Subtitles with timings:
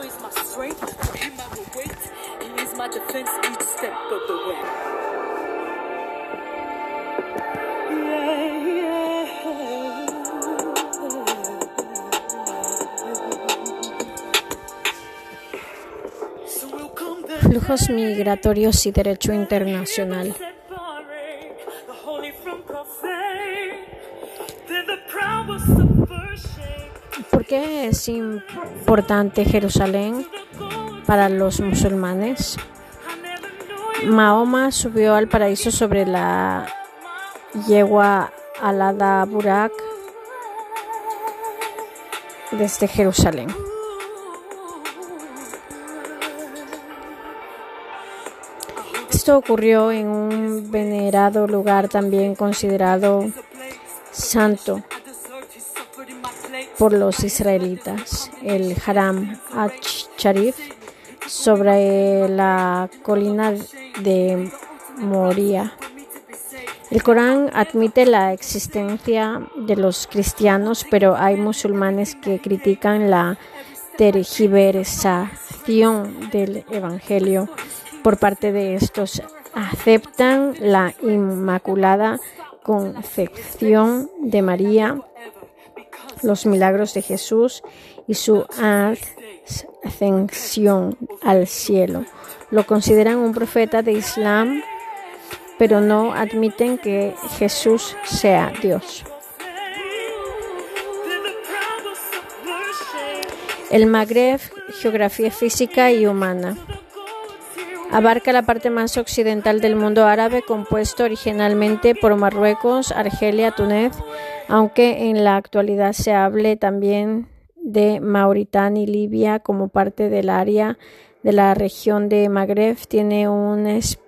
[0.00, 0.82] is my strength.
[2.58, 4.60] Is my defense each step of the way.
[17.40, 20.34] Flujos migratorios y derecho internacional.
[27.54, 30.26] Es importante Jerusalén
[31.06, 32.56] para los musulmanes?
[34.06, 36.66] Mahoma subió al paraíso sobre la
[37.68, 39.72] yegua alada Burak
[42.52, 43.48] desde Jerusalén.
[49.10, 53.26] Esto ocurrió en un venerado lugar también considerado
[54.10, 54.82] santo
[56.82, 60.56] por los israelitas, el Haram al-Sharif,
[61.28, 63.54] sobre la colina
[64.00, 64.50] de
[64.98, 65.74] Moria.
[66.90, 73.38] El Corán admite la existencia de los cristianos, pero hay musulmanes que critican la
[73.96, 77.48] tergiversación del Evangelio
[78.02, 79.22] por parte de estos.
[79.54, 82.18] Aceptan la Inmaculada
[82.64, 85.00] Concepción de María,
[86.22, 87.62] los milagros de Jesús
[88.06, 88.46] y su
[89.84, 92.04] ascensión al cielo.
[92.50, 94.62] Lo consideran un profeta de Islam
[95.62, 99.04] pero no admiten que Jesús sea Dios.
[103.70, 104.40] El Magreb,
[104.80, 106.56] geografía física y humana.
[107.92, 113.92] Abarca la parte más occidental del mundo árabe, compuesto originalmente por Marruecos, Argelia, Túnez,
[114.52, 120.76] aunque en la actualidad se hable también de Mauritania y Libia como parte del área
[121.22, 122.76] de la región de Magreb.
[122.86, 123.98] Tiene un especie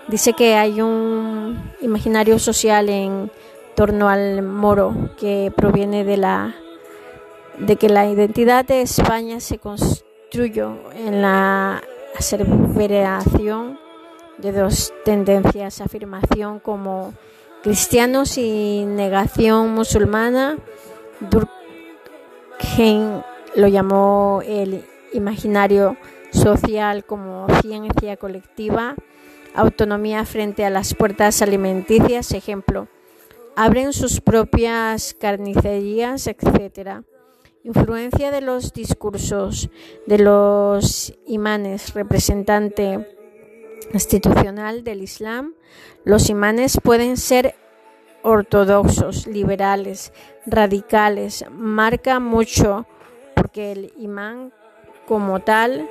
[0.07, 3.31] dice que hay un imaginario social en
[3.75, 6.55] torno al moro que proviene de la
[7.57, 11.81] de que la identidad de España se construyó en la
[12.15, 13.82] aseveración
[14.37, 17.13] de dos tendencias, afirmación como
[17.63, 20.57] cristianos y negación musulmana.
[21.19, 23.21] Durkheim
[23.55, 25.97] lo llamó el imaginario
[26.31, 28.95] social como ciencia colectiva,
[29.53, 32.87] autonomía frente a las puertas alimenticias, ejemplo,
[33.55, 37.03] abren sus propias carnicerías, etc.
[37.63, 39.69] Influencia de los discursos
[40.07, 43.07] de los imanes, representante
[43.93, 45.53] institucional del Islam.
[46.03, 47.55] Los imanes pueden ser
[48.21, 50.13] ortodoxos, liberales,
[50.45, 51.45] radicales.
[51.51, 52.85] Marca mucho
[53.35, 54.53] porque el imán
[55.07, 55.87] como tal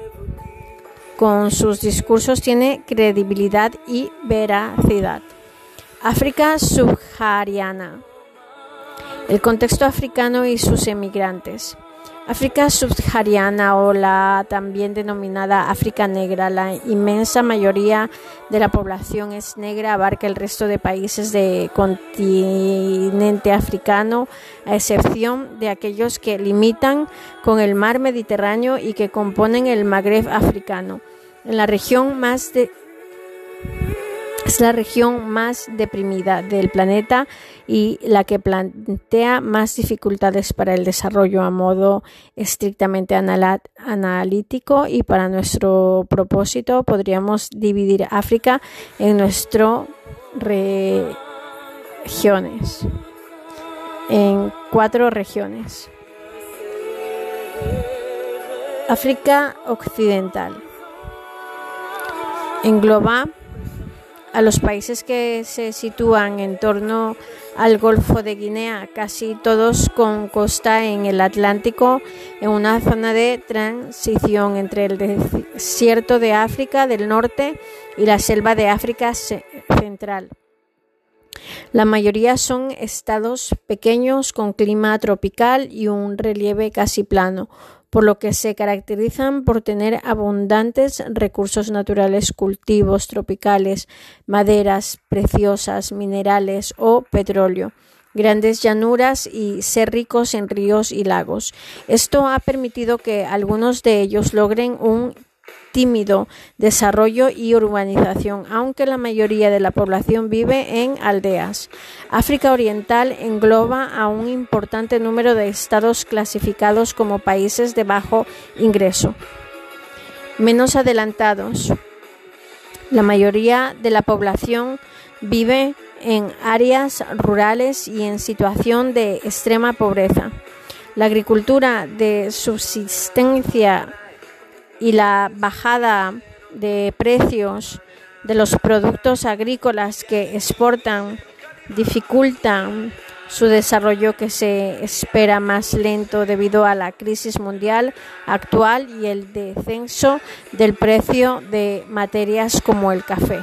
[1.17, 5.23] con sus discursos tiene credibilidad y veracidad.
[6.03, 8.03] África subsahariana.
[9.29, 11.77] El contexto africano y sus emigrantes.
[12.29, 18.11] África subsahariana o la también denominada África negra, la inmensa mayoría
[18.49, 24.29] de la población es negra, abarca el resto de países del continente africano,
[24.67, 27.09] a excepción de aquellos que limitan
[27.43, 31.01] con el mar Mediterráneo y que componen el Magreb africano.
[31.45, 32.71] En la región más de
[34.45, 37.27] es la región más deprimida del planeta
[37.67, 42.03] y la que plantea más dificultades para el desarrollo a modo
[42.37, 48.61] estrictamente analítico y para nuestro propósito podríamos dividir África
[48.99, 49.87] en nuestras
[50.35, 50.87] regiones,
[54.09, 55.91] en cuatro regiones.
[58.89, 60.63] África Occidental
[62.65, 63.27] engloba
[64.33, 67.17] a los países que se sitúan en torno
[67.57, 72.01] al Golfo de Guinea, casi todos con costa en el Atlántico,
[72.41, 77.61] en una zona de transición entre el desierto de África del Norte
[77.97, 80.31] y la selva de África Central.
[81.73, 87.49] La mayoría son estados pequeños con clima tropical y un relieve casi plano,
[87.93, 93.87] por lo que se caracterizan por tener abundantes recursos naturales, cultivos tropicales,
[94.27, 97.73] maderas preciosas, minerales o petróleo
[98.15, 101.55] grandes llanuras y ser ricos en ríos y lagos.
[101.89, 105.15] Esto ha permitido que algunos de ellos logren un
[105.73, 111.71] tímido desarrollo y urbanización, aunque la mayoría de la población vive en aldeas.
[112.11, 118.27] África Oriental engloba a un importante número de estados clasificados como países de bajo
[118.59, 119.15] ingreso.
[120.39, 121.73] Menos adelantados.
[122.91, 124.79] La mayoría de la población
[125.21, 130.31] vive en áreas rurales y en situación de extrema pobreza.
[130.95, 133.95] La agricultura de subsistencia
[134.83, 136.13] y la bajada
[136.51, 137.81] de precios
[138.25, 141.21] de los productos agrícolas que exportan
[141.69, 142.93] dificultan
[143.29, 147.95] su desarrollo que se espera más lento debido a la crisis mundial
[148.27, 150.21] actual y el descenso
[150.51, 153.41] del precio de materias como el café.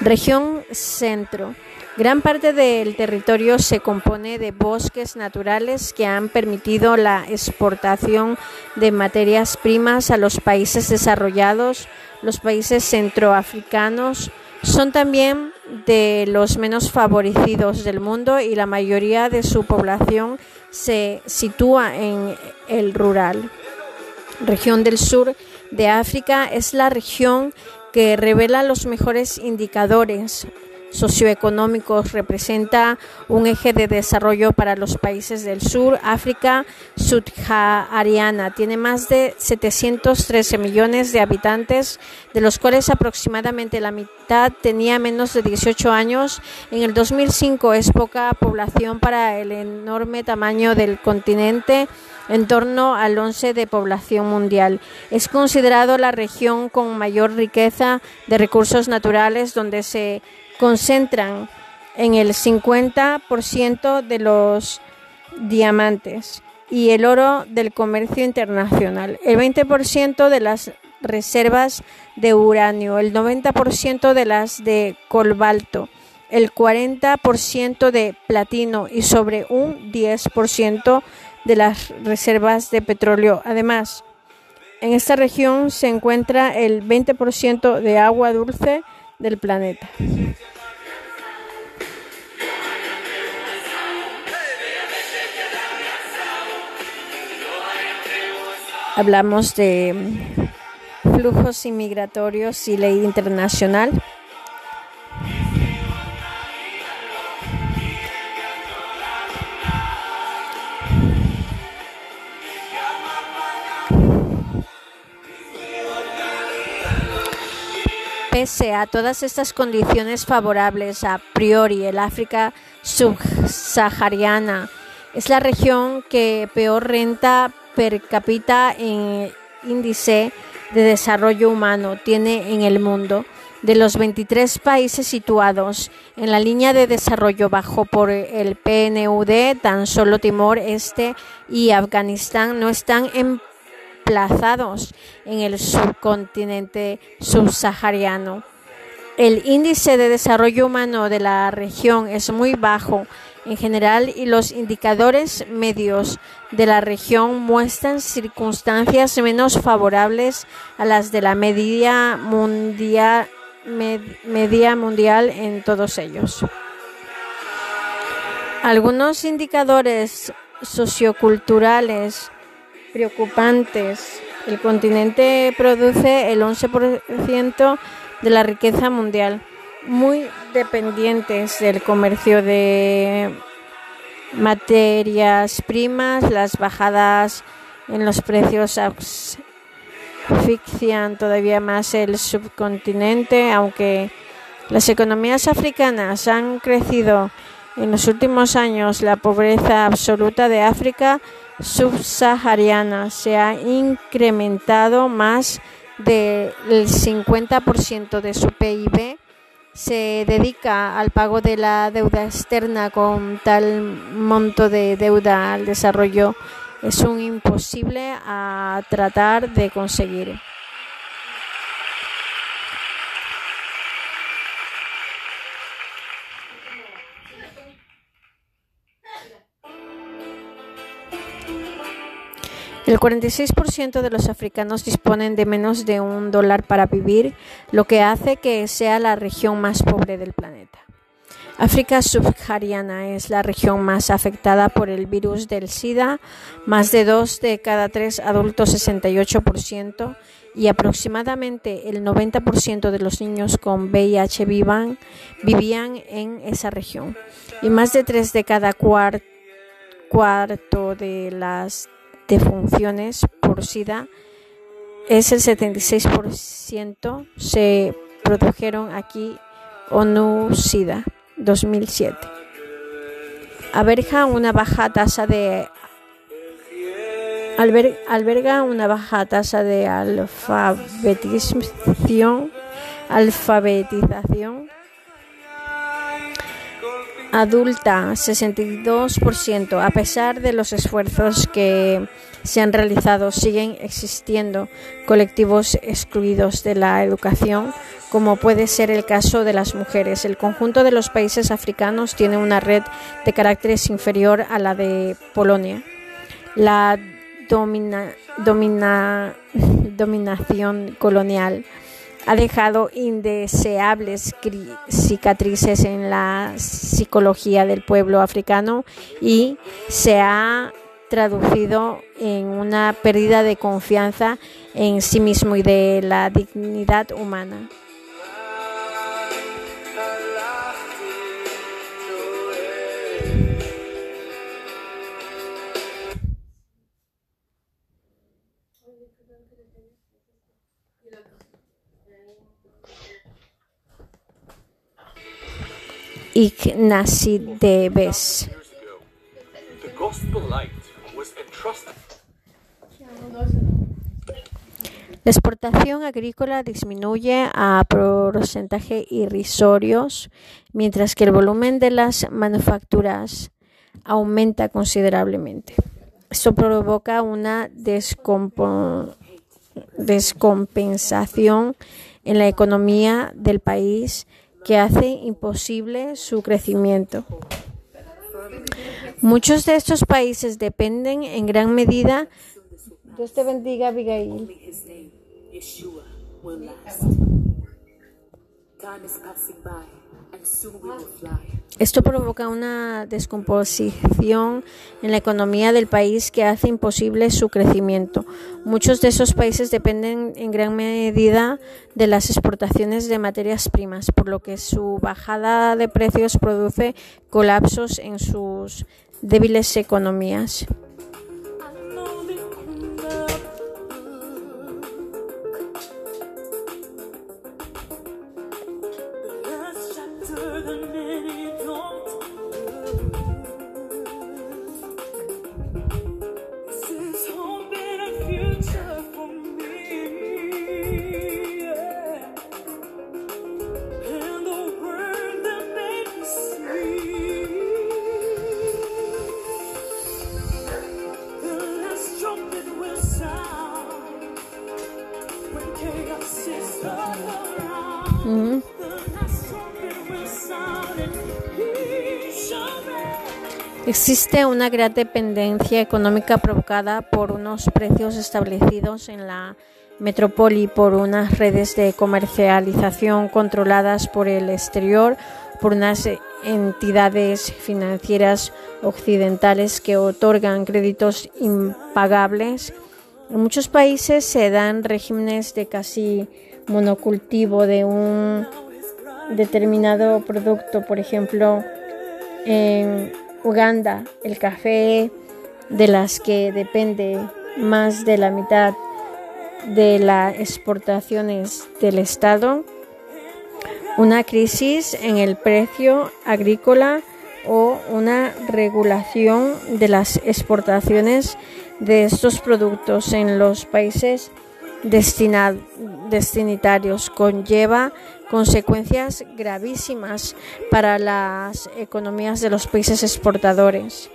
[0.00, 1.56] Región Centro.
[1.96, 8.38] Gran parte del territorio se compone de bosques naturales que han permitido la exportación
[8.76, 11.88] de materias primas a los países desarrollados,
[12.22, 14.30] los países centroafricanos,
[14.62, 15.52] son también
[15.86, 20.38] de los menos favorecidos del mundo y la mayoría de su población
[20.70, 22.36] se sitúa en
[22.68, 23.50] el rural.
[24.46, 25.34] Región del sur
[25.70, 27.52] de África es la región
[27.92, 30.46] que revela los mejores indicadores
[30.90, 35.98] socioeconómicos representa un eje de desarrollo para los países del sur.
[36.02, 36.66] África
[36.96, 42.00] subsahariana tiene más de 713 millones de habitantes,
[42.34, 46.42] de los cuales aproximadamente la mitad tenía menos de 18 años.
[46.70, 51.88] En el 2005 es poca población para el enorme tamaño del continente
[52.28, 54.80] en torno al 11 de población mundial.
[55.10, 60.22] Es considerado la región con mayor riqueza de recursos naturales donde se
[60.60, 61.48] concentran
[61.96, 64.82] en el 50% de los
[65.40, 71.82] diamantes y el oro del comercio internacional, el 20% de las reservas
[72.14, 75.88] de uranio, el 90% de las de cobalto,
[76.28, 81.02] el 40% de platino y sobre un 10%
[81.46, 83.40] de las reservas de petróleo.
[83.46, 84.04] Además,
[84.82, 88.82] en esta región se encuentra el 20% de agua dulce
[89.18, 89.88] del planeta.
[99.00, 99.94] Hablamos de
[101.02, 103.90] flujos inmigratorios y ley internacional.
[118.30, 122.52] Pese a todas estas condiciones favorables a priori, el África
[122.82, 124.68] subsahariana
[125.14, 129.30] es la región que peor renta per cápita en
[129.64, 130.32] índice
[130.74, 133.24] de desarrollo humano tiene en el mundo.
[133.62, 139.86] De los 23 países situados en la línea de desarrollo bajo por el PNUD, tan
[139.86, 141.14] solo Timor Este
[141.46, 144.94] y Afganistán no están emplazados
[145.26, 148.42] en el subcontinente subsahariano.
[149.18, 153.06] El índice de desarrollo humano de la región es muy bajo
[153.44, 156.18] en general y los indicadores medios
[156.50, 160.46] de la región muestran circunstancias menos favorables
[160.78, 163.28] a las de la media mundial,
[163.64, 166.44] media mundial en todos ellos.
[168.62, 170.32] Algunos indicadores
[170.62, 172.30] socioculturales
[172.92, 174.20] preocupantes.
[174.46, 177.78] El continente produce el 11%
[178.22, 179.42] de la riqueza mundial
[179.86, 183.34] muy dependientes del comercio de
[184.32, 187.44] materias primas, las bajadas
[187.88, 188.78] en los precios
[190.28, 194.10] asfixian todavía más el subcontinente, aunque
[194.68, 197.30] las economías africanas han crecido
[197.76, 201.20] en los últimos años, la pobreza absoluta de África
[201.60, 205.60] subsahariana se ha incrementado más
[205.98, 209.18] del 50% de su PIB
[209.72, 216.34] se dedica al pago de la deuda externa con tal monto de deuda al desarrollo
[216.82, 220.40] es un imposible a tratar de conseguir.
[232.90, 237.36] El 46% de los africanos disponen de menos de un dólar para vivir,
[237.70, 240.80] lo que hace que sea la región más pobre del planeta.
[241.56, 246.18] África subsahariana es la región más afectada por el virus del SIDA,
[246.66, 250.16] más de dos de cada tres adultos, 68%,
[250.56, 254.98] y aproximadamente el 90% de los niños con VIH vivan,
[255.44, 257.16] vivían en esa región,
[257.62, 259.22] y más de tres de cada cuarto
[260.96, 261.88] de las
[262.30, 264.06] de funciones por SIDA
[265.08, 269.36] es el 76%, se produjeron aquí
[269.90, 271.02] ONU SIDA
[271.36, 272.16] 2007.
[273.72, 275.66] Alberga una baja tasa de
[278.08, 282.52] alberga una baja tasa de alfabetización
[283.08, 284.70] alfabetización
[287.32, 289.84] adulta 62%.
[289.84, 292.08] A pesar de los esfuerzos que
[292.42, 294.68] se han realizado, siguen existiendo
[295.06, 297.72] colectivos excluidos de la educación,
[298.10, 300.24] como puede ser el caso de las mujeres.
[300.24, 302.82] El conjunto de los países africanos tiene una red
[303.24, 305.82] de caracteres inferior a la de Polonia.
[306.56, 306.98] La
[307.48, 311.64] domina, domina, dominación colonial
[312.26, 314.34] ha dejado indeseables
[314.88, 318.84] cicatrices en la psicología del pueblo africano
[319.20, 319.58] y
[319.88, 320.72] se ha
[321.08, 324.38] traducido en una pérdida de confianza
[324.74, 327.68] en sí mismo y de la dignidad humana.
[346.40, 348.48] Ignacy Debes.
[355.22, 360.30] La exportación agrícola disminuye a porcentaje irrisorios,
[360.72, 363.50] mientras que el volumen de las manufacturas
[364.04, 365.74] aumenta considerablemente.
[366.30, 367.68] Esto provoca una
[369.98, 371.76] descompensación
[372.24, 374.26] en la economía del país
[374.64, 377.24] que hace imposible su crecimiento.
[379.20, 382.28] Muchos de estos países dependen en gran medida.
[383.16, 384.48] Dios te bendiga, Abigail.
[391.78, 394.64] Esto provoca una descomposición
[395.02, 398.26] en la economía del país que hace imposible su crecimiento.
[398.64, 401.58] Muchos de esos países dependen en gran medida
[401.94, 406.94] de las exportaciones de materias primas, por lo que su bajada de precios produce
[407.30, 408.84] colapsos en sus
[409.22, 410.66] débiles economías.
[453.90, 459.56] Existe una gran dependencia económica provocada por unos precios establecidos en la
[459.98, 465.16] metrópoli por unas redes de comercialización controladas por el exterior,
[465.60, 466.08] por unas
[466.44, 468.52] entidades financieras
[468.84, 472.72] occidentales que otorgan créditos impagables.
[473.28, 476.28] En muchos países se dan regímenes de casi
[476.68, 478.46] monocultivo de un
[479.30, 481.64] determinado producto, por ejemplo,
[482.44, 483.12] en
[483.44, 485.10] Uganda, el café
[485.68, 487.18] de las que depende
[487.56, 488.74] más de la mitad
[489.66, 492.64] de las exportaciones del Estado,
[493.96, 497.02] una crisis en el precio agrícola
[497.46, 501.36] o una regulación de las exportaciones
[501.78, 504.32] de estos productos en los países
[504.82, 507.92] destinatarios conlleva
[508.30, 510.36] consecuencias gravísimas
[510.70, 514.10] para las economías de los países exportadores.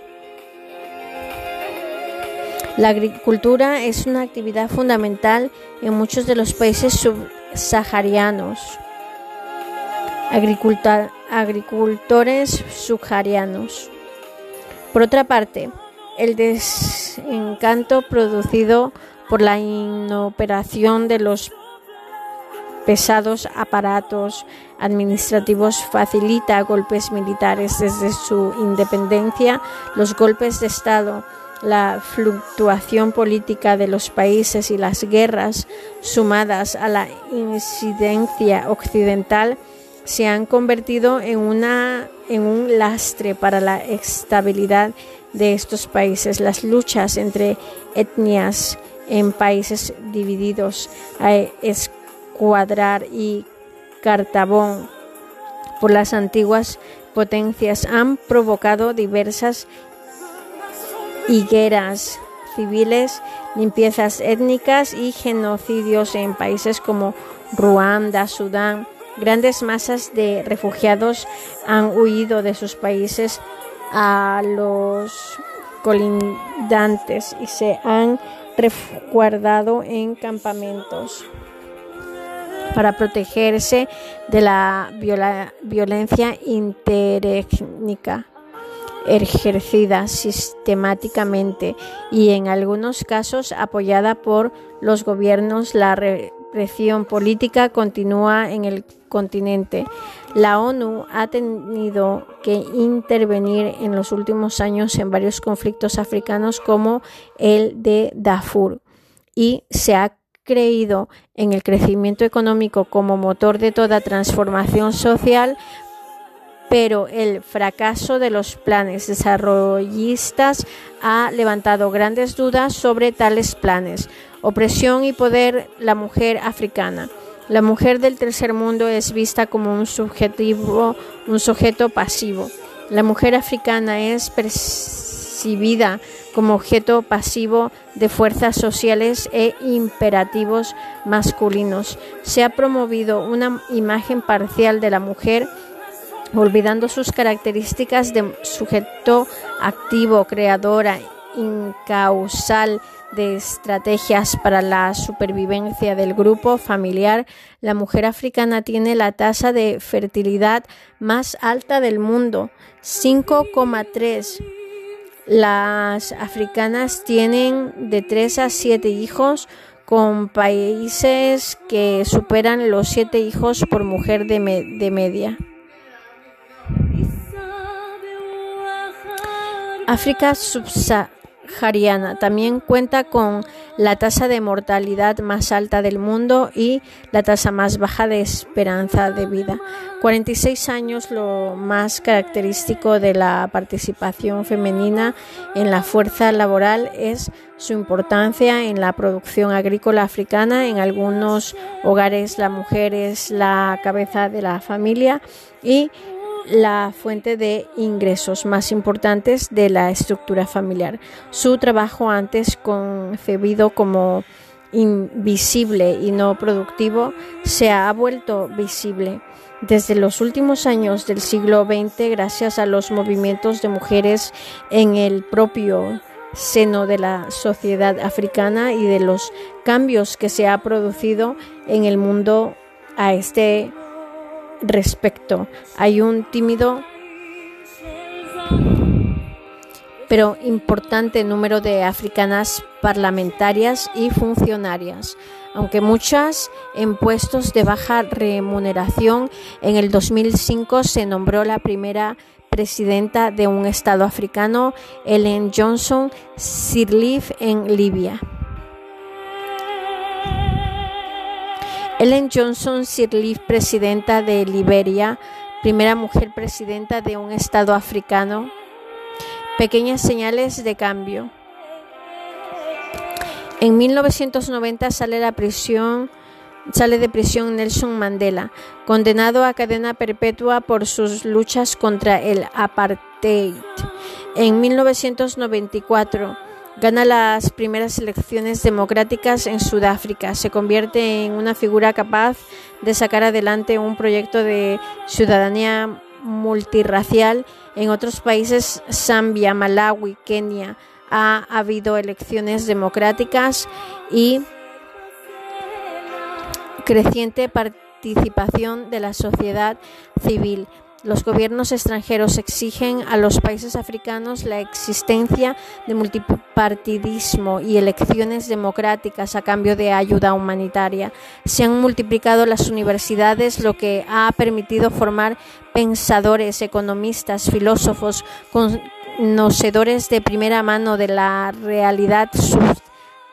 [2.76, 5.50] La agricultura es una actividad fundamental
[5.82, 8.58] en muchos de los países subsaharianos.
[11.30, 13.90] agricultores subsaharianos.
[14.92, 15.70] Por otra parte,
[16.18, 18.92] el desencanto producido
[19.28, 21.52] por la inoperación de los
[22.86, 24.46] pesados aparatos
[24.78, 29.60] administrativos facilita golpes militares desde su independencia,
[29.96, 31.24] los golpes de Estado,
[31.62, 35.66] la fluctuación política de los países y las guerras
[36.00, 39.58] sumadas a la incidencia occidental
[40.04, 44.92] se han convertido en, una, en un lastre para la estabilidad
[45.32, 46.40] de estos países.
[46.40, 47.56] Las luchas entre
[47.94, 51.34] etnias en países divididos a
[52.36, 53.46] Escuadrar y
[54.02, 54.90] Cartabón
[55.80, 56.78] por las antiguas
[57.14, 59.66] potencias han provocado diversas
[61.28, 62.20] higueras
[62.54, 63.22] civiles,
[63.54, 67.14] limpiezas étnicas y genocidios en países como
[67.56, 71.26] Ruanda, Sudán, Grandes masas de refugiados
[71.66, 73.40] han huido de sus países
[73.92, 75.38] a los
[75.82, 78.20] colindantes y se han
[78.58, 81.24] resguardado en campamentos
[82.76, 83.88] para protegerse
[84.28, 84.92] de la
[85.62, 88.26] violencia interétnica
[89.06, 91.74] ejercida sistemáticamente
[92.10, 95.74] y en algunos casos apoyada por los gobiernos.
[95.74, 99.86] La represión política continúa en el continente.
[100.34, 107.00] La ONU ha tenido que intervenir en los últimos años en varios conflictos africanos como
[107.38, 108.82] el de Darfur
[109.34, 115.58] y se ha creído en el crecimiento económico como motor de toda transformación social
[116.68, 120.66] pero el fracaso de los planes desarrollistas
[121.02, 124.08] ha levantado grandes dudas sobre tales planes.
[124.42, 127.08] Opresión y poder la mujer africana.
[127.48, 130.96] La mujer del tercer mundo es vista como un, subjetivo,
[131.28, 132.50] un sujeto pasivo.
[132.90, 136.00] La mujer africana es percibida
[136.36, 141.98] como objeto pasivo de fuerzas sociales e imperativos masculinos.
[142.24, 145.48] Se ha promovido una imagen parcial de la mujer
[146.34, 149.26] olvidando sus características de sujeto
[149.62, 150.98] activo, creadora,
[151.36, 157.24] incausal de estrategias para la supervivencia del grupo familiar,
[157.62, 160.64] la mujer africana tiene la tasa de fertilidad
[160.98, 162.50] más alta del mundo,
[162.82, 164.55] 5,3.
[165.26, 169.48] Las africanas tienen de 3 a 7 hijos,
[169.84, 174.38] con países que superan los 7 hijos por mujer de,
[174.78, 175.36] de media.
[179.86, 180.34] África
[181.46, 183.44] subsahariana también cuenta con
[183.76, 186.82] la tasa de mortalidad más alta del mundo y
[187.12, 189.58] la tasa más baja de esperanza de vida.
[190.02, 195.14] 46 años lo más característico de la participación femenina
[195.54, 200.68] en la fuerza laboral es su importancia en la producción agrícola africana.
[200.68, 205.22] En algunos hogares la mujer es la cabeza de la familia
[205.62, 205.90] y
[206.48, 211.00] la fuente de ingresos más importantes de la estructura familiar.
[211.30, 214.24] Su trabajo antes concebido como
[214.72, 217.12] invisible y no productivo
[217.44, 219.20] se ha vuelto visible.
[219.62, 224.34] Desde los últimos años del siglo XX, gracias a los movimientos de mujeres
[224.70, 226.00] en el propio
[226.34, 229.32] seno de la sociedad africana y de los
[229.64, 232.54] cambios que se ha producido en el mundo
[232.98, 233.72] a este
[234.62, 235.46] respecto.
[235.76, 236.82] Hay un tímido
[240.08, 245.16] pero importante número de africanas parlamentarias y funcionarias,
[245.54, 249.30] aunque muchas en puestos de baja remuneración.
[249.62, 252.16] En el 2005 se nombró la primera
[252.50, 258.20] presidenta de un estado africano, Ellen Johnson Sirleaf, en Libia.
[261.98, 265.18] Ellen Johnson Sirleaf, presidenta de Liberia,
[265.62, 268.50] primera mujer presidenta de un estado africano.
[269.56, 271.30] Pequeñas señales de cambio.
[273.60, 276.10] En 1990 sale, la prisión,
[276.70, 278.52] sale de prisión Nelson Mandela,
[278.84, 283.54] condenado a cadena perpetua por sus luchas contra el apartheid.
[284.34, 286.36] En 1994
[286.78, 290.34] Gana las primeras elecciones democráticas en Sudáfrica.
[290.34, 292.36] Se convierte en una figura capaz
[292.82, 297.46] de sacar adelante un proyecto de ciudadanía multirracial.
[297.76, 300.76] En otros países, Zambia, Malawi, Kenia,
[301.10, 303.68] ha habido elecciones democráticas
[304.10, 304.42] y
[306.84, 309.78] creciente participación de la sociedad
[310.20, 310.68] civil.
[311.06, 319.36] Los gobiernos extranjeros exigen a los países africanos la existencia de multipartidismo y elecciones democráticas
[319.36, 321.12] a cambio de ayuda humanitaria.
[321.44, 325.38] Se han multiplicado las universidades, lo que ha permitido formar
[325.72, 332.30] pensadores, economistas, filósofos, conocedores de primera mano de la realidad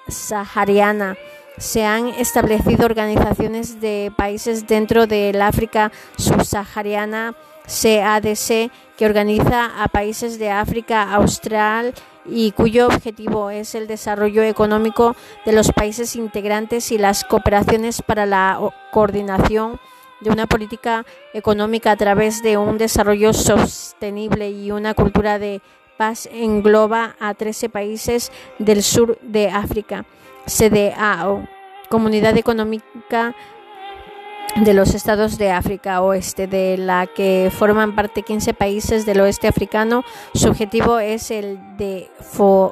[0.06, 1.18] subsahariana
[1.58, 10.40] se han establecido organizaciones de países dentro del África subsahariana CADC, que organiza a países
[10.40, 11.94] de África Austral
[12.26, 18.26] y cuyo objetivo es el desarrollo económico de los países integrantes y las cooperaciones para
[18.26, 18.60] la
[18.92, 19.80] coordinación
[20.22, 25.62] de una política económica a través de un desarrollo sostenible y una cultura de
[25.98, 30.06] paz engloba a 13 países del sur de África,
[30.46, 31.48] CDAO,
[31.90, 33.36] Comunidad Económica
[34.62, 39.48] de los estados de África Oeste, de la que forman parte 15 países del oeste
[39.48, 40.04] africano.
[40.36, 42.10] Su objetivo es el de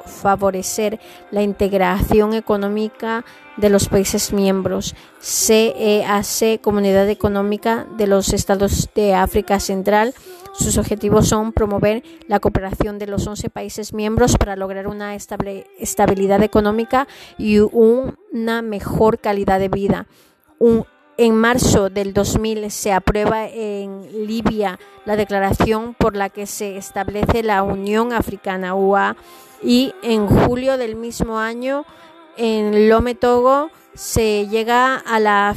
[0.06, 1.00] favorecer
[1.32, 3.24] la integración económica
[3.56, 4.94] de los países miembros.
[5.20, 10.14] CEAC, Comunidad Económica de los Estados de África Central.
[10.54, 16.42] Sus objetivos son promover la cooperación de los 11 países miembros para lograr una estabilidad
[16.42, 17.08] económica
[17.38, 20.06] y una mejor calidad de vida.
[21.16, 27.42] En marzo del 2000 se aprueba en Libia la declaración por la que se establece
[27.42, 29.16] la Unión Africana UA
[29.62, 31.84] y en julio del mismo año
[32.36, 35.54] en Lome Togo se llega a la,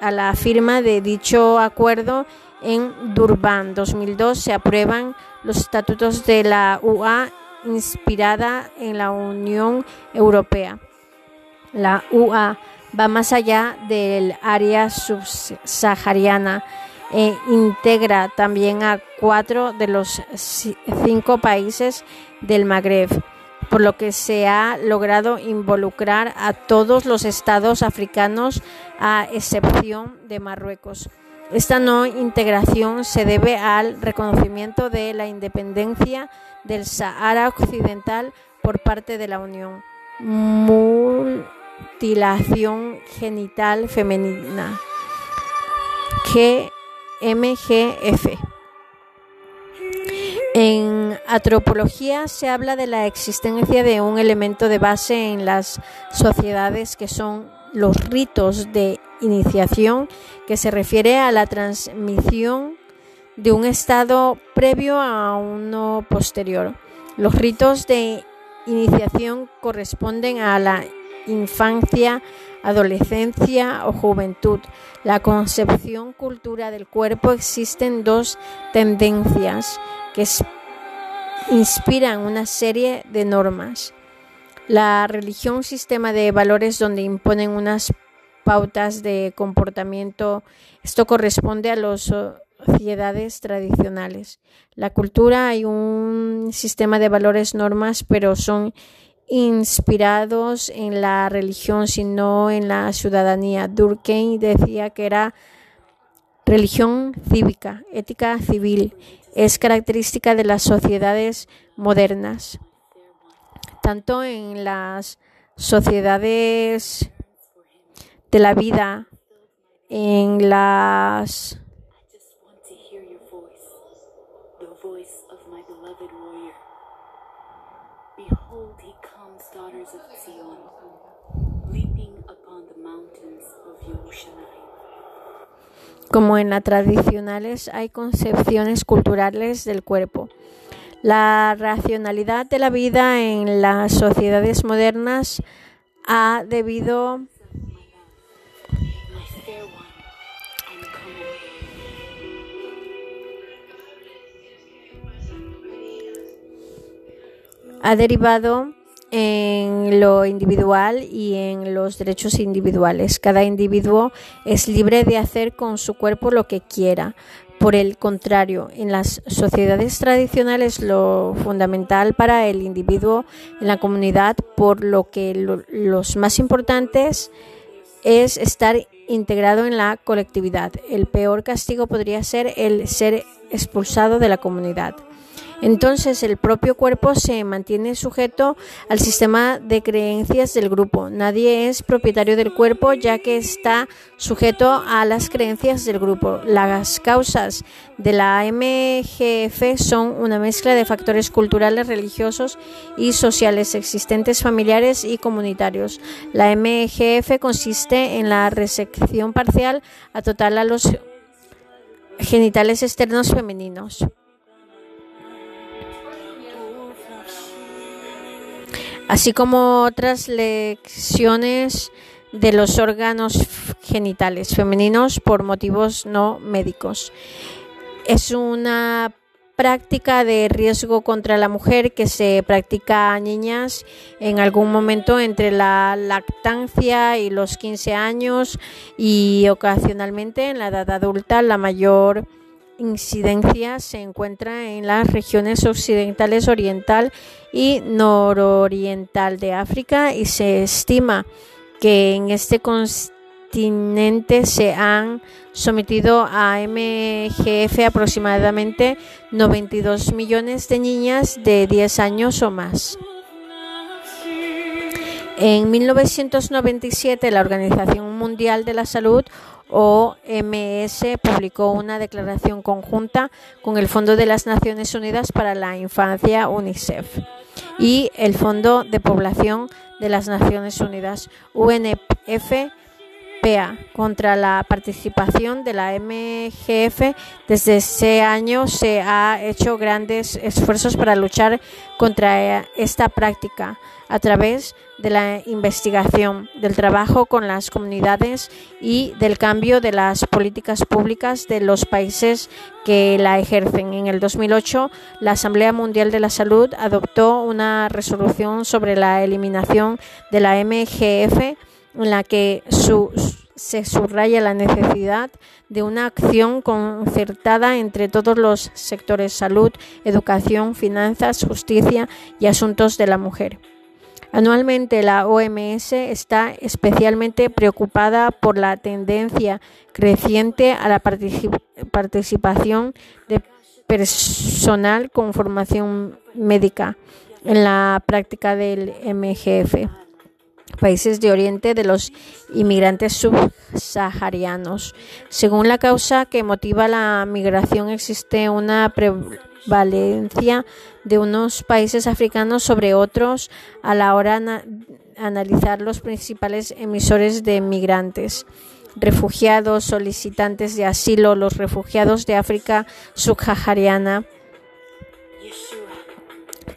[0.00, 2.26] a la firma de dicho acuerdo
[2.62, 7.28] en Durban 2002 se aprueban los estatutos de la UA
[7.64, 9.84] inspirada en la Unión
[10.14, 10.78] Europea.
[11.72, 12.58] La UA
[12.98, 16.64] va más allá del área subsahariana
[17.12, 22.04] e integra también a cuatro de los cinco países
[22.40, 23.10] del Magreb,
[23.70, 28.62] por lo que se ha logrado involucrar a todos los estados africanos
[28.98, 31.08] a excepción de Marruecos.
[31.52, 36.28] Esta no integración se debe al reconocimiento de la independencia
[36.64, 39.80] del Sahara Occidental por parte de la Unión
[41.78, 44.78] mutilación genital femenina.
[46.32, 48.26] GMGF.
[50.54, 55.80] En antropología se habla de la existencia de un elemento de base en las
[56.12, 60.08] sociedades que son los ritos de iniciación,
[60.46, 62.76] que se refiere a la transmisión
[63.36, 66.74] de un estado previo a uno posterior.
[67.16, 68.24] Los ritos de
[68.66, 70.84] iniciación corresponden a la
[71.26, 72.22] infancia,
[72.62, 74.60] adolescencia o juventud.
[75.04, 78.38] La concepción cultura del cuerpo existen dos
[78.72, 79.78] tendencias
[80.14, 80.24] que
[81.50, 83.94] inspiran una serie de normas.
[84.68, 87.92] La religión, sistema de valores donde imponen unas
[88.46, 90.42] pautas de comportamiento.
[90.82, 92.12] Esto corresponde a las
[92.64, 94.40] sociedades tradicionales.
[94.74, 98.72] La cultura hay un sistema de valores, normas, pero son
[99.28, 103.68] inspirados en la religión, sino en la ciudadanía.
[103.68, 105.34] Durkheim decía que era
[106.44, 108.94] religión cívica, ética civil,
[109.34, 112.58] es característica de las sociedades modernas,
[113.82, 115.18] tanto en las
[115.56, 117.10] sociedades
[118.30, 119.08] de la vida,
[119.88, 121.60] en las
[136.16, 140.30] Como en las tradicionales hay concepciones culturales del cuerpo.
[141.02, 145.42] La racionalidad de la vida en las sociedades modernas
[146.08, 147.20] ha debido
[157.82, 158.72] ha derivado
[159.18, 163.18] en lo individual y en los derechos individuales.
[163.18, 164.12] Cada individuo
[164.44, 167.16] es libre de hacer con su cuerpo lo que quiera.
[167.58, 173.24] Por el contrario, en las sociedades tradicionales lo fundamental para el individuo
[173.58, 175.32] en la comunidad, por lo que
[175.70, 177.30] los más importantes
[178.04, 180.72] es estar integrado en la colectividad.
[180.90, 184.94] El peor castigo podría ser el ser expulsado de la comunidad.
[185.62, 188.56] Entonces el propio cuerpo se mantiene sujeto
[188.88, 191.08] al sistema de creencias del grupo.
[191.08, 196.40] Nadie es propietario del cuerpo ya que está sujeto a las creencias del grupo.
[196.44, 197.64] Las causas
[197.96, 202.58] de la MGF son una mezcla de factores culturales, religiosos
[202.98, 206.00] y sociales existentes, familiares y comunitarios.
[206.32, 210.90] La MGF consiste en la resección parcial a total a los
[212.18, 214.06] genitales externos femeninos.
[219.08, 221.92] Así como otras lecciones
[222.32, 223.38] de los órganos
[223.82, 227.12] genitales femeninos por motivos no médicos.
[228.06, 229.12] Es una
[229.56, 233.86] práctica de riesgo contra la mujer que se practica a niñas
[234.20, 238.58] en algún momento entre la lactancia y los 15 años
[238.98, 242.26] y ocasionalmente en la edad adulta la mayor
[242.78, 247.12] incidencia se encuentra en las regiones occidentales, oriental
[247.52, 251.26] y nororiental de África y se estima
[251.80, 258.98] que en este continente se han sometido a MGF aproximadamente
[259.30, 262.98] 92 millones de niñas de 10 años o más.
[265.38, 269.22] En 1997, la Organización Mundial de la Salud
[269.68, 273.30] OMS publicó una declaración conjunta
[273.62, 277.18] con el Fondo de las Naciones Unidas para la Infancia, UNICEF,
[277.78, 279.68] y el Fondo de Población
[280.00, 281.28] de las Naciones Unidas,
[283.92, 287.14] Contra la participación de la MGF.
[287.46, 291.60] Desde ese año se ha hecho grandes esfuerzos para luchar
[291.96, 293.78] contra esta práctica
[294.08, 300.26] a través de la investigación, del trabajo con las comunidades y del cambio de las
[300.26, 302.50] políticas públicas de los países
[302.84, 303.94] que la ejercen.
[303.94, 310.00] En el 2008, la Asamblea Mundial de la Salud adoptó una resolución sobre la eliminación
[310.32, 311.56] de la MGF
[311.98, 312.62] en la que
[313.56, 315.30] se subraya la necesidad
[315.68, 319.72] de una acción concertada entre todos los sectores salud,
[320.04, 323.58] educación, finanzas, justicia y asuntos de la mujer.
[324.32, 329.60] Anualmente la OMS está especialmente preocupada por la tendencia
[329.92, 332.94] creciente a la participación
[333.28, 333.40] de
[333.86, 336.98] personal con formación médica
[337.44, 340.05] en la práctica del MGF
[340.76, 342.12] países de Oriente de los
[342.52, 344.94] inmigrantes subsaharianos.
[345.28, 350.64] Según la causa que motiva la migración, existe una prevalencia
[351.04, 353.50] de unos países africanos sobre otros
[353.82, 354.62] a la hora de
[355.16, 358.46] analizar los principales emisores de migrantes
[358.96, 364.24] refugiados, solicitantes de asilo, los refugiados de África subsahariana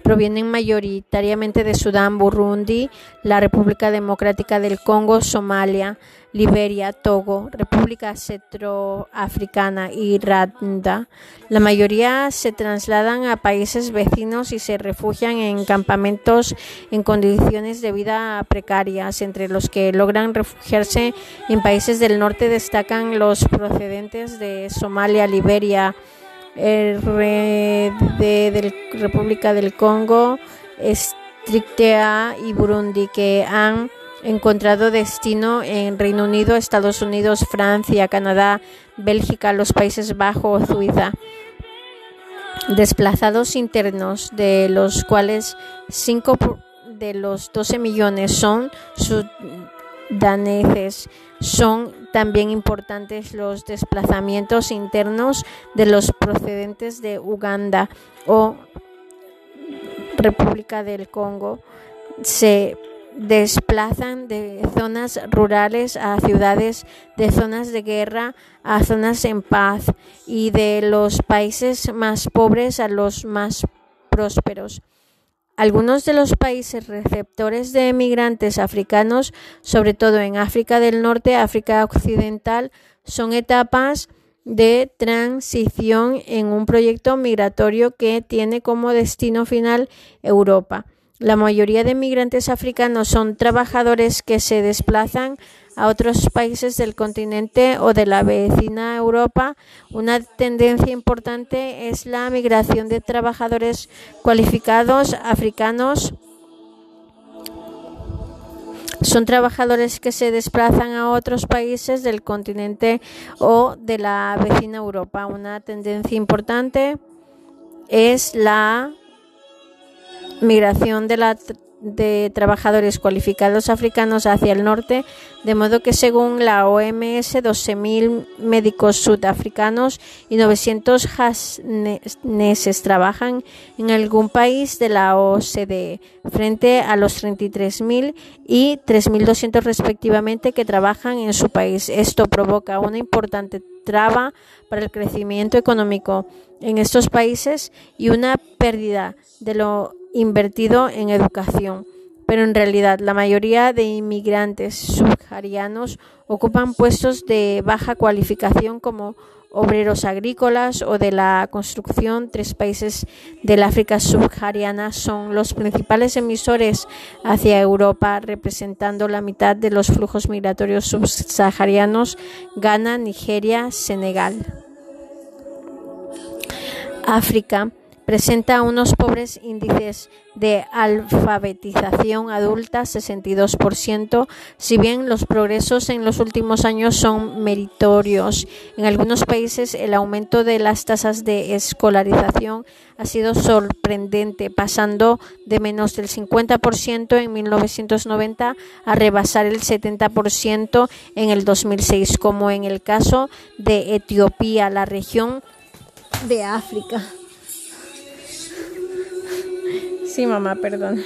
[0.03, 2.89] provienen mayoritariamente de Sudán, Burundi,
[3.23, 5.97] la República Democrática del Congo, Somalia,
[6.31, 11.07] Liberia, Togo, República Centroafricana y Rwanda.
[11.49, 16.55] La mayoría se trasladan a países vecinos y se refugian en campamentos
[16.91, 19.23] en condiciones de vida precarias.
[19.23, 21.15] Entre los que logran refugiarse
[21.49, 25.95] en países del norte destacan los procedentes de Somalia, Liberia,
[26.59, 27.91] de,
[28.93, 30.37] República del Congo,
[30.79, 33.89] Estrictea y Burundi, que han
[34.23, 38.61] encontrado destino en Reino Unido, Estados Unidos, Francia, Canadá,
[38.97, 41.13] Bélgica, los Países Bajos, Suiza.
[42.75, 45.55] Desplazados internos, de los cuales
[45.89, 46.37] 5
[46.99, 48.69] de los 12 millones son
[50.09, 51.09] sudaneses.
[51.39, 55.45] Son también importantes los desplazamientos internos
[55.75, 57.89] de los procedentes de Uganda
[58.25, 58.55] o
[60.17, 61.59] República del Congo.
[62.21, 62.77] Se
[63.15, 66.85] desplazan de zonas rurales a ciudades,
[67.17, 69.85] de zonas de guerra a zonas en paz
[70.25, 73.65] y de los países más pobres a los más
[74.09, 74.81] prósperos.
[75.59, 81.83] Algunos de los países receptores de emigrantes africanos, sobre todo en África del Norte, África
[81.83, 82.71] Occidental,
[83.03, 84.07] son etapas
[84.45, 89.89] de transición en un proyecto migratorio que tiene como destino final
[90.23, 90.85] Europa.
[91.19, 95.35] La mayoría de migrantes africanos son trabajadores que se desplazan
[95.75, 99.57] a otros países del continente o de la vecina Europa.
[99.91, 103.89] Una tendencia importante es la migración de trabajadores
[104.21, 106.13] cualificados africanos.
[109.01, 113.01] Son trabajadores que se desplazan a otros países del continente
[113.39, 115.25] o de la vecina Europa.
[115.25, 116.97] Una tendencia importante
[117.89, 118.93] es la
[120.41, 121.37] migración de, la,
[121.81, 125.05] de trabajadores cualificados africanos hacia el norte,
[125.43, 129.99] de modo que según la OMS, 12.000 médicos sudafricanos
[130.29, 133.43] y 900 janeses trabajan
[133.77, 138.13] en algún país de la OCDE, frente a los 33.000
[138.45, 141.89] y 3.200 respectivamente que trabajan en su país.
[141.89, 144.33] Esto provoca una importante traba
[144.69, 146.27] para el crecimiento económico
[146.61, 151.85] en estos países y una pérdida de lo invertido en educación,
[152.25, 159.15] pero en realidad la mayoría de inmigrantes subsaharianos ocupan puestos de baja cualificación como
[159.51, 162.29] obreros agrícolas o de la construcción.
[162.29, 163.07] Tres países
[163.43, 166.87] del África subsahariana son los principales emisores
[167.23, 172.17] hacia Europa, representando la mitad de los flujos migratorios subsaharianos,
[172.55, 174.45] Ghana, Nigeria, Senegal.
[177.05, 177.71] África
[178.09, 186.65] presenta unos pobres índices de alfabetización adulta, 62%, si bien los progresos en los últimos
[186.65, 188.47] años son meritorios.
[188.77, 192.65] En algunos países el aumento de las tasas de escolarización
[192.97, 198.55] ha sido sorprendente, pasando de menos del 50% en 1990
[198.85, 203.29] a rebasar el 70% en el 2006, como en el caso
[203.59, 205.43] de Etiopía, la región
[206.27, 207.03] de África.
[210.09, 211.03] Sí, mamá, perdón.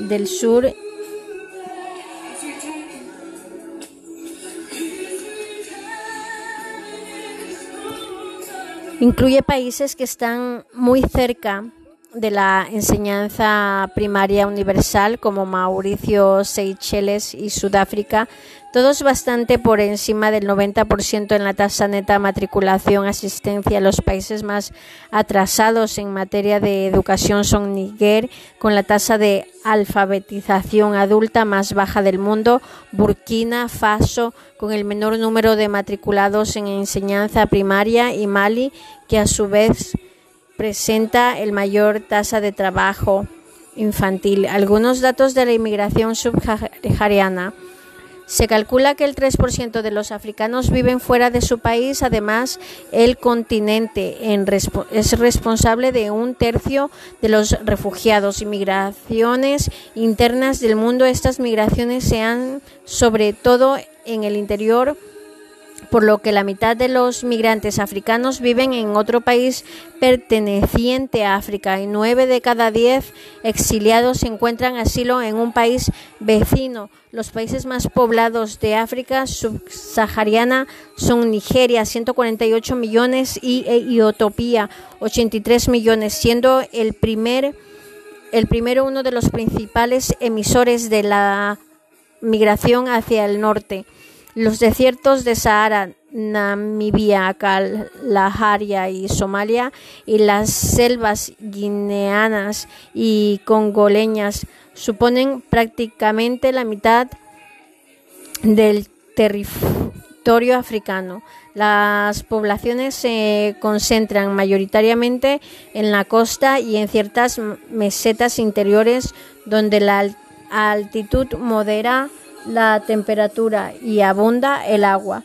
[0.00, 0.72] Del sur
[8.98, 11.66] Incluye países que están muy cerca
[12.14, 18.26] de la enseñanza primaria universal como Mauricio, Seychelles y Sudáfrica,
[18.76, 23.80] todos bastante por encima del 90% en la tasa neta matriculación asistencia.
[23.80, 24.74] Los países más
[25.10, 32.02] atrasados en materia de educación son Níger, con la tasa de alfabetización adulta más baja
[32.02, 32.60] del mundo,
[32.92, 38.74] Burkina Faso, con el menor número de matriculados en enseñanza primaria, y Mali,
[39.08, 39.96] que a su vez
[40.58, 43.26] presenta el mayor tasa de trabajo
[43.74, 44.44] infantil.
[44.44, 47.54] Algunos datos de la inmigración subsahariana.
[48.26, 52.02] Se calcula que el 3% de los africanos viven fuera de su país.
[52.02, 52.58] Además,
[52.90, 54.18] el continente
[54.90, 56.90] es responsable de un tercio
[57.22, 61.04] de los refugiados y migraciones internas del mundo.
[61.04, 64.96] Estas migraciones se han, sobre todo en el interior,
[65.90, 69.64] por lo que la mitad de los migrantes africanos viven en otro país
[70.00, 73.12] perteneciente a África y nueve de cada diez
[73.42, 76.90] exiliados encuentran asilo en un país vecino.
[77.12, 80.66] Los países más poblados de África subsahariana
[80.96, 83.64] son Nigeria, 148 millones, y
[84.00, 84.68] Etiopía,
[85.00, 87.54] 83 millones, siendo el primer
[88.32, 91.58] el primero uno de los principales emisores de la
[92.20, 93.86] migración hacia el norte.
[94.36, 99.72] Los desiertos de Sahara, Namibia, Kalahari y Somalia
[100.04, 107.08] y las selvas guineanas y congoleñas suponen prácticamente la mitad
[108.42, 111.22] del territorio africano.
[111.54, 115.40] Las poblaciones se concentran mayoritariamente
[115.72, 119.14] en la costa y en ciertas mesetas interiores
[119.46, 120.14] donde la
[120.50, 122.10] altitud modera
[122.46, 125.24] la temperatura y abunda el agua.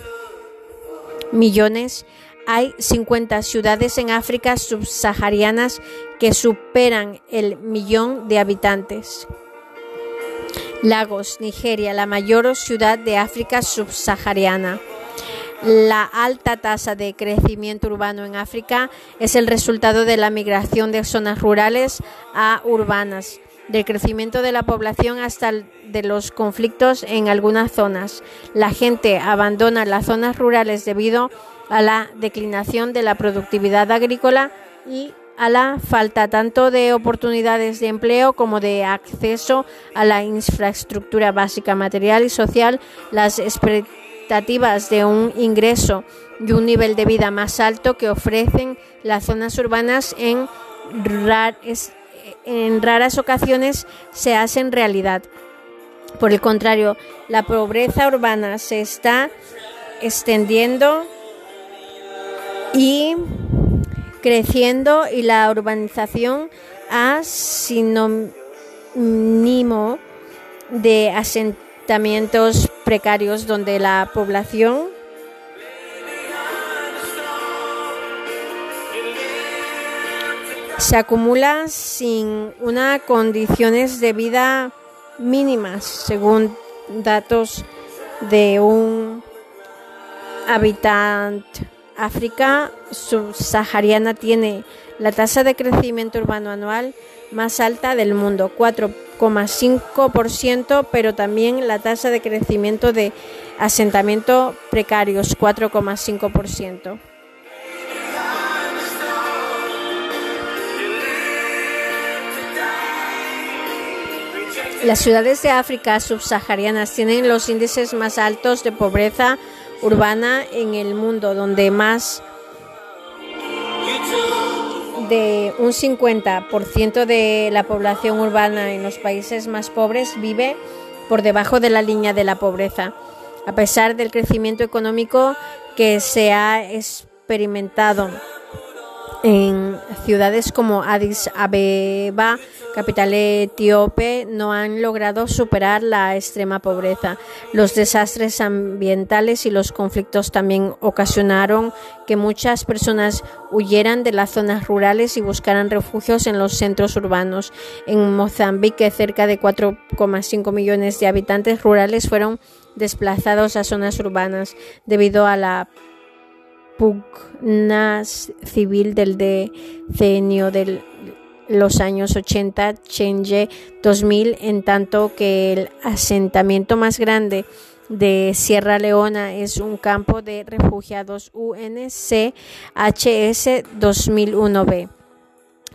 [1.33, 2.07] millones.
[2.47, 5.81] Hay 50 ciudades en África subsaharianas
[6.19, 9.27] que superan el millón de habitantes.
[10.83, 14.81] Lagos, Nigeria, la mayor ciudad de África subsahariana.
[15.63, 21.05] La alta tasa de crecimiento urbano en África es el resultado de la migración de
[21.05, 22.03] zonas rurales
[22.35, 23.41] a urbanas
[23.71, 28.23] del crecimiento de la población hasta de los conflictos en algunas zonas.
[28.55, 31.31] La gente abandona las zonas rurales debido
[31.69, 34.51] a la declinación de la productividad agrícola
[34.89, 39.65] y a la falta tanto de oportunidades de empleo como de acceso
[39.95, 42.79] a la infraestructura básica material y social,
[43.11, 46.05] las expectativas de un ingreso
[46.41, 50.47] y un nivel de vida más alto que ofrecen las zonas urbanas en
[52.45, 55.23] en raras ocasiones se hacen realidad.
[56.19, 56.97] Por el contrario,
[57.29, 59.31] la pobreza urbana se está
[60.03, 61.05] extendiendo
[62.75, 63.15] y
[64.23, 66.51] creciendo y la urbanización
[66.91, 68.29] ha sinónimo
[70.71, 74.89] de asentamientos precarios donde la población
[80.81, 84.73] se acumula sin unas condiciones de vida
[85.19, 86.57] mínimas, según
[86.89, 87.67] datos
[88.31, 89.23] de un
[90.49, 91.69] habitante.
[91.99, 94.65] África subsahariana tiene
[94.99, 96.95] la tasa de crecimiento urbano anual
[97.31, 103.13] más alta del mundo, 4,5%, pero también la tasa de crecimiento de
[103.59, 107.10] asentamiento precarios, 4,5%.
[114.85, 119.37] Las ciudades de África subsaharianas tienen los índices más altos de pobreza
[119.83, 122.23] urbana en el mundo, donde más
[125.11, 130.57] de un 50% de la población urbana en los países más pobres vive
[131.11, 132.95] por debajo de la línea de la pobreza.
[133.47, 135.37] A pesar del crecimiento económico
[135.77, 138.09] que se ha experimentado
[139.23, 142.39] en ciudades como Addis Abeba,
[142.75, 147.19] capital etíope, no han logrado superar la extrema pobreza.
[147.53, 151.73] Los desastres ambientales y los conflictos también ocasionaron
[152.07, 157.53] que muchas personas huyeran de las zonas rurales y buscaran refugios en los centros urbanos.
[157.87, 162.41] En Mozambique, cerca de 4,5 millones de habitantes rurales fueron
[162.77, 164.57] desplazados a zonas urbanas
[164.87, 165.69] debido a la
[166.81, 170.83] pugna civil del decenio de
[171.47, 173.51] los años 80, Change
[173.83, 177.45] 2000, en tanto que el asentamiento más grande
[177.91, 182.33] de Sierra Leona es un campo de refugiados UNCHS
[182.75, 185.00] 2001B.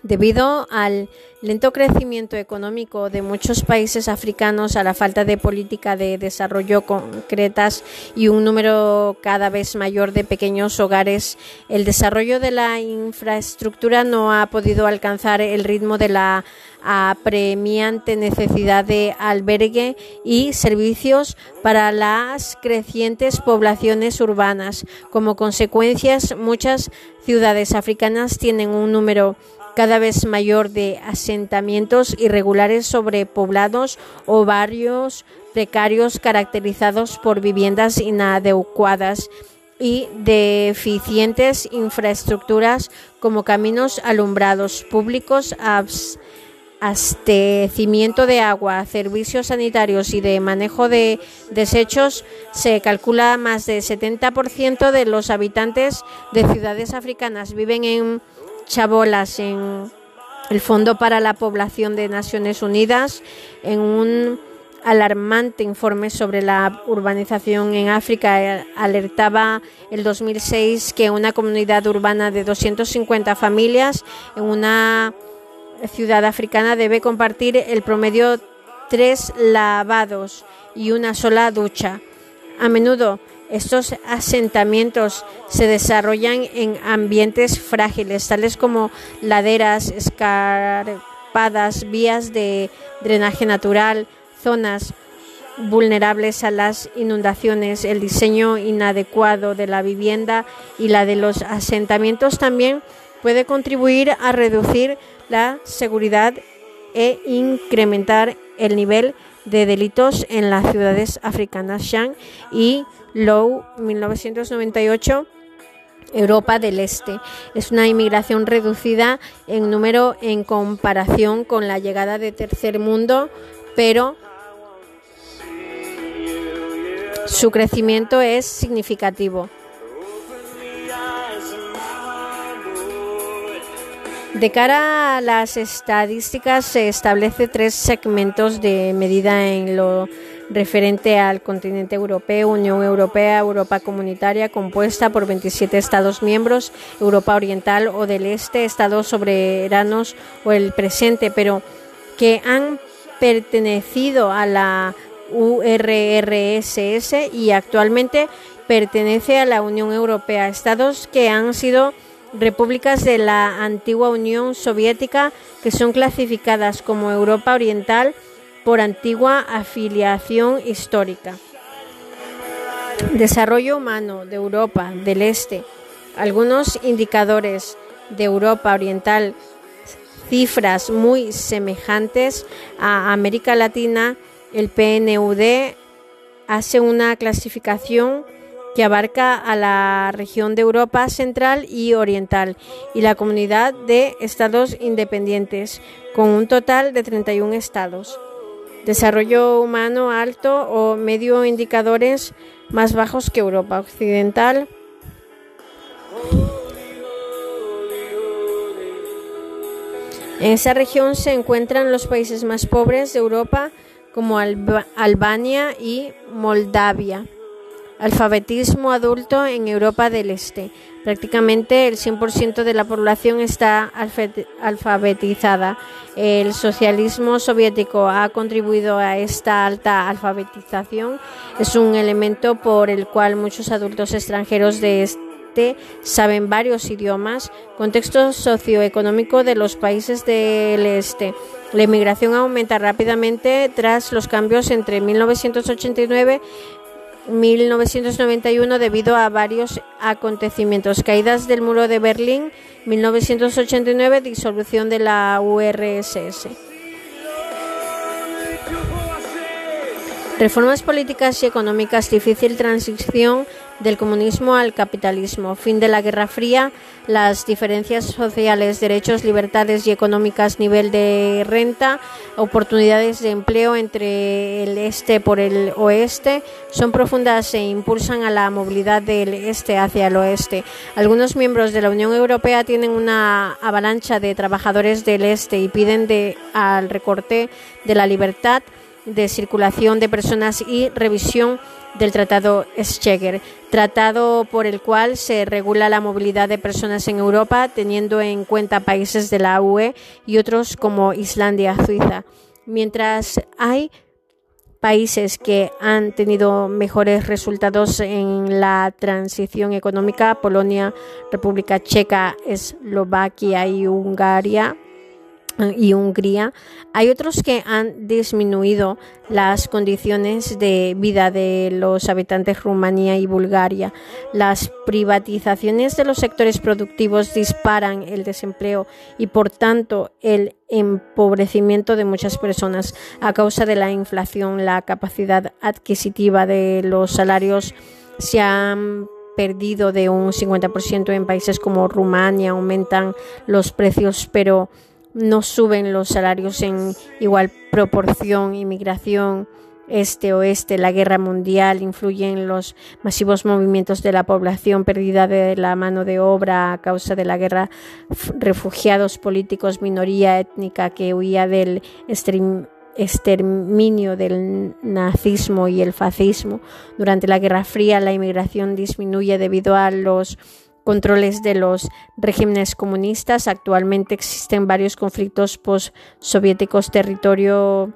[0.06, 1.10] Debido al
[1.42, 7.84] lento crecimiento económico de muchos países africanos, a la falta de política de desarrollo concretas
[8.16, 11.40] y un número cada vez mayor de pequeños hogares,
[11.70, 16.46] el desarrollo de la infraestructura no ha podido alcanzar el ritmo de la
[16.84, 24.86] apremiante necesidad de albergue y servicios para las crecientes poblaciones urbanas.
[25.10, 26.92] Como consecuencias, muchas
[27.26, 29.36] ciudades africanas tienen un número
[29.76, 39.30] cada vez mayor de asentamientos irregulares sobrepoblados o barrios precarios caracterizados por viviendas inadecuadas
[39.80, 45.56] y deficientes infraestructuras como caminos alumbrados públicos,
[46.80, 51.20] abastecimiento de agua, servicios sanitarios y de manejo de
[51.52, 52.24] desechos,
[52.54, 58.22] se calcula más del 70% de los habitantes de ciudades africanas viven en
[58.66, 59.92] chabolas en
[60.50, 63.24] el Fondo para la Población de Naciones Unidas
[63.64, 64.40] en un
[64.84, 72.44] alarmante informe sobre la urbanización en África alertaba el 2006 que una comunidad urbana de
[72.44, 74.06] 250 familias
[74.36, 75.14] en una
[75.92, 78.40] ciudad africana debe compartir el promedio
[78.90, 80.46] tres lavados
[80.76, 82.00] y una sola ducha.
[82.60, 83.20] A menudo
[83.50, 88.92] estos asentamientos se desarrollan en ambientes frágiles, tales como
[89.22, 92.70] laderas, escarpadas, vías de
[93.02, 94.08] drenaje natural,
[94.42, 94.94] zonas
[95.58, 100.46] vulnerables a las inundaciones, el diseño inadecuado de la vivienda
[100.78, 102.82] y la de los asentamientos también
[103.22, 104.98] puede contribuir a reducir
[105.30, 106.34] la seguridad
[106.94, 109.16] e incrementar el nivel
[109.46, 112.16] de delitos en las ciudades africanas Shang
[112.52, 112.84] y
[113.14, 115.28] Low 1998
[116.14, 117.20] Europa del Este.
[117.54, 123.30] Es una inmigración reducida en número en comparación con la llegada de tercer mundo,
[123.76, 124.16] pero
[127.26, 129.50] su crecimiento es significativo.
[134.40, 140.10] De cara a las estadísticas, se establece tres segmentos de medida en lo
[140.50, 147.88] referente al continente europeo, Unión Europea, Europa Comunitaria, compuesta por 27 Estados miembros, Europa Oriental
[147.88, 151.62] o del Este, Estados soberanos o el presente, pero
[152.18, 152.78] que han
[153.22, 154.96] pertenecido a la
[155.32, 158.28] URSS y actualmente
[158.68, 161.94] pertenece a la Unión Europea, estados que han sido
[162.40, 165.32] repúblicas de la antigua Unión Soviética
[165.64, 168.14] que son clasificadas como Europa Oriental
[168.64, 171.38] por antigua afiliación histórica.
[173.14, 175.64] Desarrollo humano de Europa del Este.
[176.18, 177.78] Algunos indicadores
[178.10, 179.36] de Europa Oriental,
[180.30, 182.46] cifras muy semejantes
[182.80, 184.18] a América Latina,
[184.54, 185.76] el PNUD
[186.48, 188.26] hace una clasificación
[188.76, 192.58] que abarca a la región de Europa Central y Oriental
[192.94, 195.82] y la comunidad de estados independientes,
[196.14, 198.20] con un total de 31 estados.
[198.86, 202.34] Desarrollo humano alto o medio indicadores
[202.70, 204.68] más bajos que Europa Occidental.
[210.42, 213.72] En esa región se encuentran los países más pobres de Europa
[214.14, 217.26] como Albania y Moldavia.
[217.98, 220.70] Alfabetismo adulto en Europa del Este.
[221.06, 223.92] Prácticamente el 100% de la población está
[224.62, 225.78] alfabetizada.
[226.16, 231.20] El socialismo soviético ha contribuido a esta alta alfabetización.
[231.60, 237.52] Es un elemento por el cual muchos adultos extranjeros de este saben varios idiomas.
[237.78, 241.34] Contexto socioeconómico de los países del este.
[241.72, 246.42] La inmigración aumenta rápidamente tras los cambios entre 1989
[247.28, 251.04] 1991 debido a varios acontecimientos.
[251.04, 252.52] Caídas del muro de Berlín,
[252.86, 256.50] 1989, disolución de la URSS.
[260.38, 263.48] Reformas políticas y económicas, difícil transición
[263.80, 266.72] del comunismo al capitalismo, fin de la Guerra Fría,
[267.08, 272.00] las diferencias sociales, derechos, libertades y económicas, nivel de renta,
[272.38, 278.50] oportunidades de empleo entre el este por el oeste, son profundas e impulsan a la
[278.50, 280.64] movilidad del este hacia el oeste.
[280.96, 286.08] Algunos miembros de la Unión Europea tienen una avalancha de trabajadores del este y piden
[286.08, 287.50] de, al recorte
[287.84, 288.64] de la libertad
[289.06, 291.60] de circulación de personas y revisión
[292.00, 297.70] del Tratado Scheger, tratado por el cual se regula la movilidad de personas en Europa
[297.70, 299.96] teniendo en cuenta países de la UE
[300.26, 302.26] y otros como Islandia, Suiza.
[302.66, 303.92] Mientras hay
[304.80, 310.94] países que han tenido mejores resultados en la transición económica, Polonia,
[311.32, 314.78] República Checa, Eslovaquia y Hungría,
[315.78, 316.54] y Hungría,
[316.94, 318.98] hay otros que han disminuido
[319.30, 323.94] las condiciones de vida de los habitantes Rumanía y Bulgaria.
[324.34, 328.86] Las privatizaciones de los sectores productivos disparan el desempleo
[329.18, 334.66] y por tanto el empobrecimiento de muchas personas a causa de la inflación.
[334.66, 337.74] La capacidad adquisitiva de los salarios
[338.20, 338.78] se ha
[339.36, 343.16] perdido de un 50% en países como Rumania, aumentan
[343.48, 344.70] los precios, pero
[345.16, 349.48] no suben los salarios en igual proporción, inmigración
[349.88, 356.06] este-oeste, la guerra mundial, influyen los masivos movimientos de la población, pérdida de la mano
[356.06, 357.70] de obra a causa de la guerra,
[358.38, 361.84] refugiados políticos, minoría étnica que huía del
[362.98, 366.62] exterminio del nazismo y el fascismo.
[366.98, 370.40] Durante la Guerra Fría la inmigración disminuye debido a los
[370.86, 373.50] controles de los regímenes comunistas.
[373.50, 377.92] Actualmente existen varios conflictos postsoviéticos, territorio,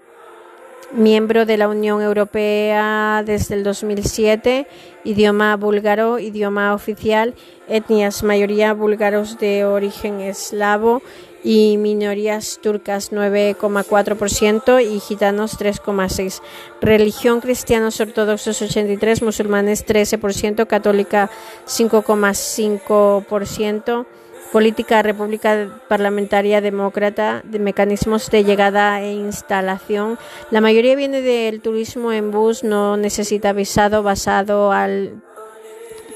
[0.93, 4.67] miembro de la Unión Europea desde el 2007,
[5.03, 7.33] idioma búlgaro, idioma oficial,
[7.67, 11.01] etnias, mayoría búlgaros de origen eslavo
[11.43, 16.41] y minorías turcas 9,4% y gitanos 3,6%.
[16.81, 21.31] Religión cristianos ortodoxos 83%, musulmanes 13%, católica
[21.65, 24.05] 5,5%.
[24.51, 30.19] Política República Parlamentaria Demócrata de mecanismos de llegada e instalación.
[30.49, 35.21] La mayoría viene del turismo en bus, no necesita visado basado al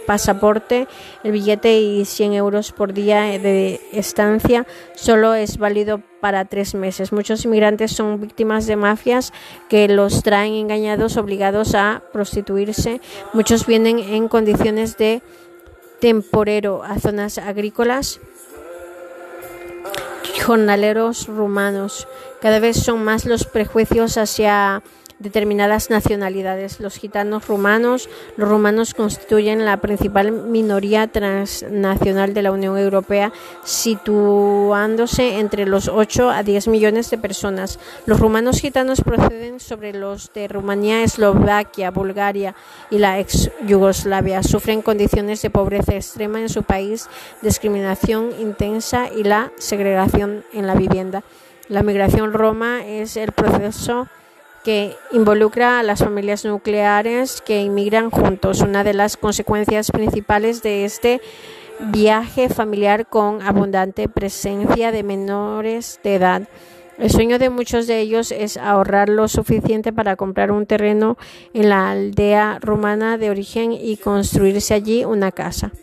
[0.06, 0.88] pasaporte,
[1.24, 4.66] el billete y 100 euros por día de estancia
[4.96, 7.12] solo es válido para tres meses.
[7.12, 9.34] Muchos inmigrantes son víctimas de mafias
[9.70, 13.02] que los traen engañados, obligados a prostituirse.
[13.34, 15.22] Muchos vienen en condiciones de
[16.00, 18.20] temporero a zonas agrícolas.
[20.46, 22.08] Jornaleros rumanos.
[22.42, 24.84] Cada vez son más los prejuicios hacia
[25.20, 26.80] determinadas nacionalidades.
[26.80, 33.32] Los gitanos rumanos, los rumanos constituyen la principal minoría transnacional de la Unión Europea,
[33.64, 37.80] situándose entre los 8 a 10 millones de personas.
[38.06, 42.56] Los rumanos gitanos proceden sobre los de Rumanía, Eslovaquia, Bulgaria
[42.90, 44.44] y la ex Yugoslavia.
[44.44, 47.08] Sufren condiciones de pobreza extrema en su país,
[47.42, 51.24] discriminación intensa y la segregación en la vivienda.
[51.68, 54.08] La migración roma es el proceso
[54.66, 58.62] que involucra a las familias nucleares que inmigran juntos.
[58.62, 61.22] Una de las consecuencias principales de este
[61.80, 66.50] viaje familiar con abundante presencia de menores de edad.
[66.98, 71.16] El sueño de muchos de ellos es ahorrar lo suficiente para comprar un terreno
[71.54, 75.74] en la aldea rumana de origen y construirse allí una casa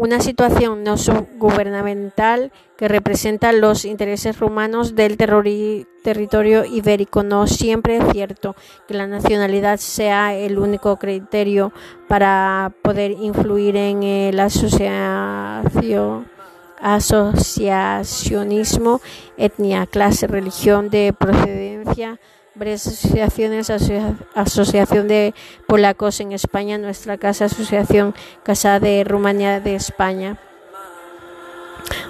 [0.02, 0.96] una situación no
[1.38, 7.22] gubernamental que representa los intereses rumanos del territorio ibérico.
[7.22, 8.56] No siempre es cierto
[8.88, 11.72] que la nacionalidad sea el único criterio
[12.08, 14.40] para poder influir en el
[16.80, 19.02] asociacionismo,
[19.38, 22.20] etnia, clase, religión de procedencia
[22.60, 23.70] asociaciones,
[24.36, 25.34] Asociación de
[25.68, 30.38] Polacos en España, nuestra casa, Asociación Casa de Rumanía de España.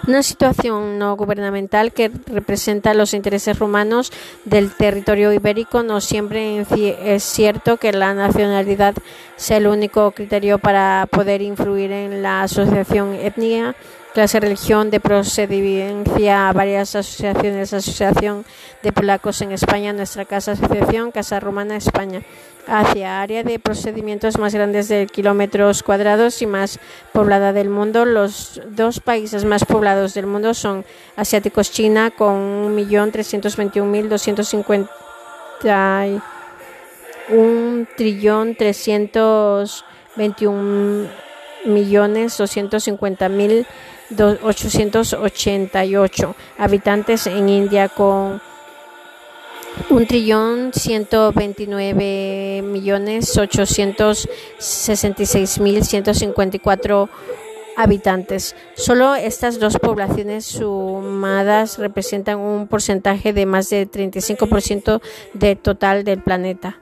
[0.07, 4.11] Una situación no gubernamental que representa los intereses rumanos
[4.45, 5.83] del territorio ibérico.
[5.83, 6.65] No siempre
[7.05, 8.95] es cierto que la nacionalidad
[9.35, 13.75] sea el único criterio para poder influir en la asociación etnia
[14.14, 18.45] clase religión de procedencia varias asociaciones, Asociación
[18.84, 22.22] de Polacos en España, nuestra casa asociación, Casa Romana España,
[22.68, 26.80] hacia área de procedimientos más grandes de kilómetros cuadrados y más
[27.14, 28.03] poblada del mundo.
[28.05, 30.86] Los dos países más poblados del mundo son
[31.16, 34.89] asiáticos China con 1.321.250
[37.30, 41.07] un trillón 321
[41.66, 43.66] millones 250 mil
[44.18, 48.41] 888 habitantes en India con
[49.89, 57.09] un trillón 129 millones 866 mil 154
[57.78, 58.55] habitantes.
[58.76, 65.01] Solo estas dos poblaciones sumadas representan un porcentaje de más de 35%
[65.34, 66.80] del total del planeta.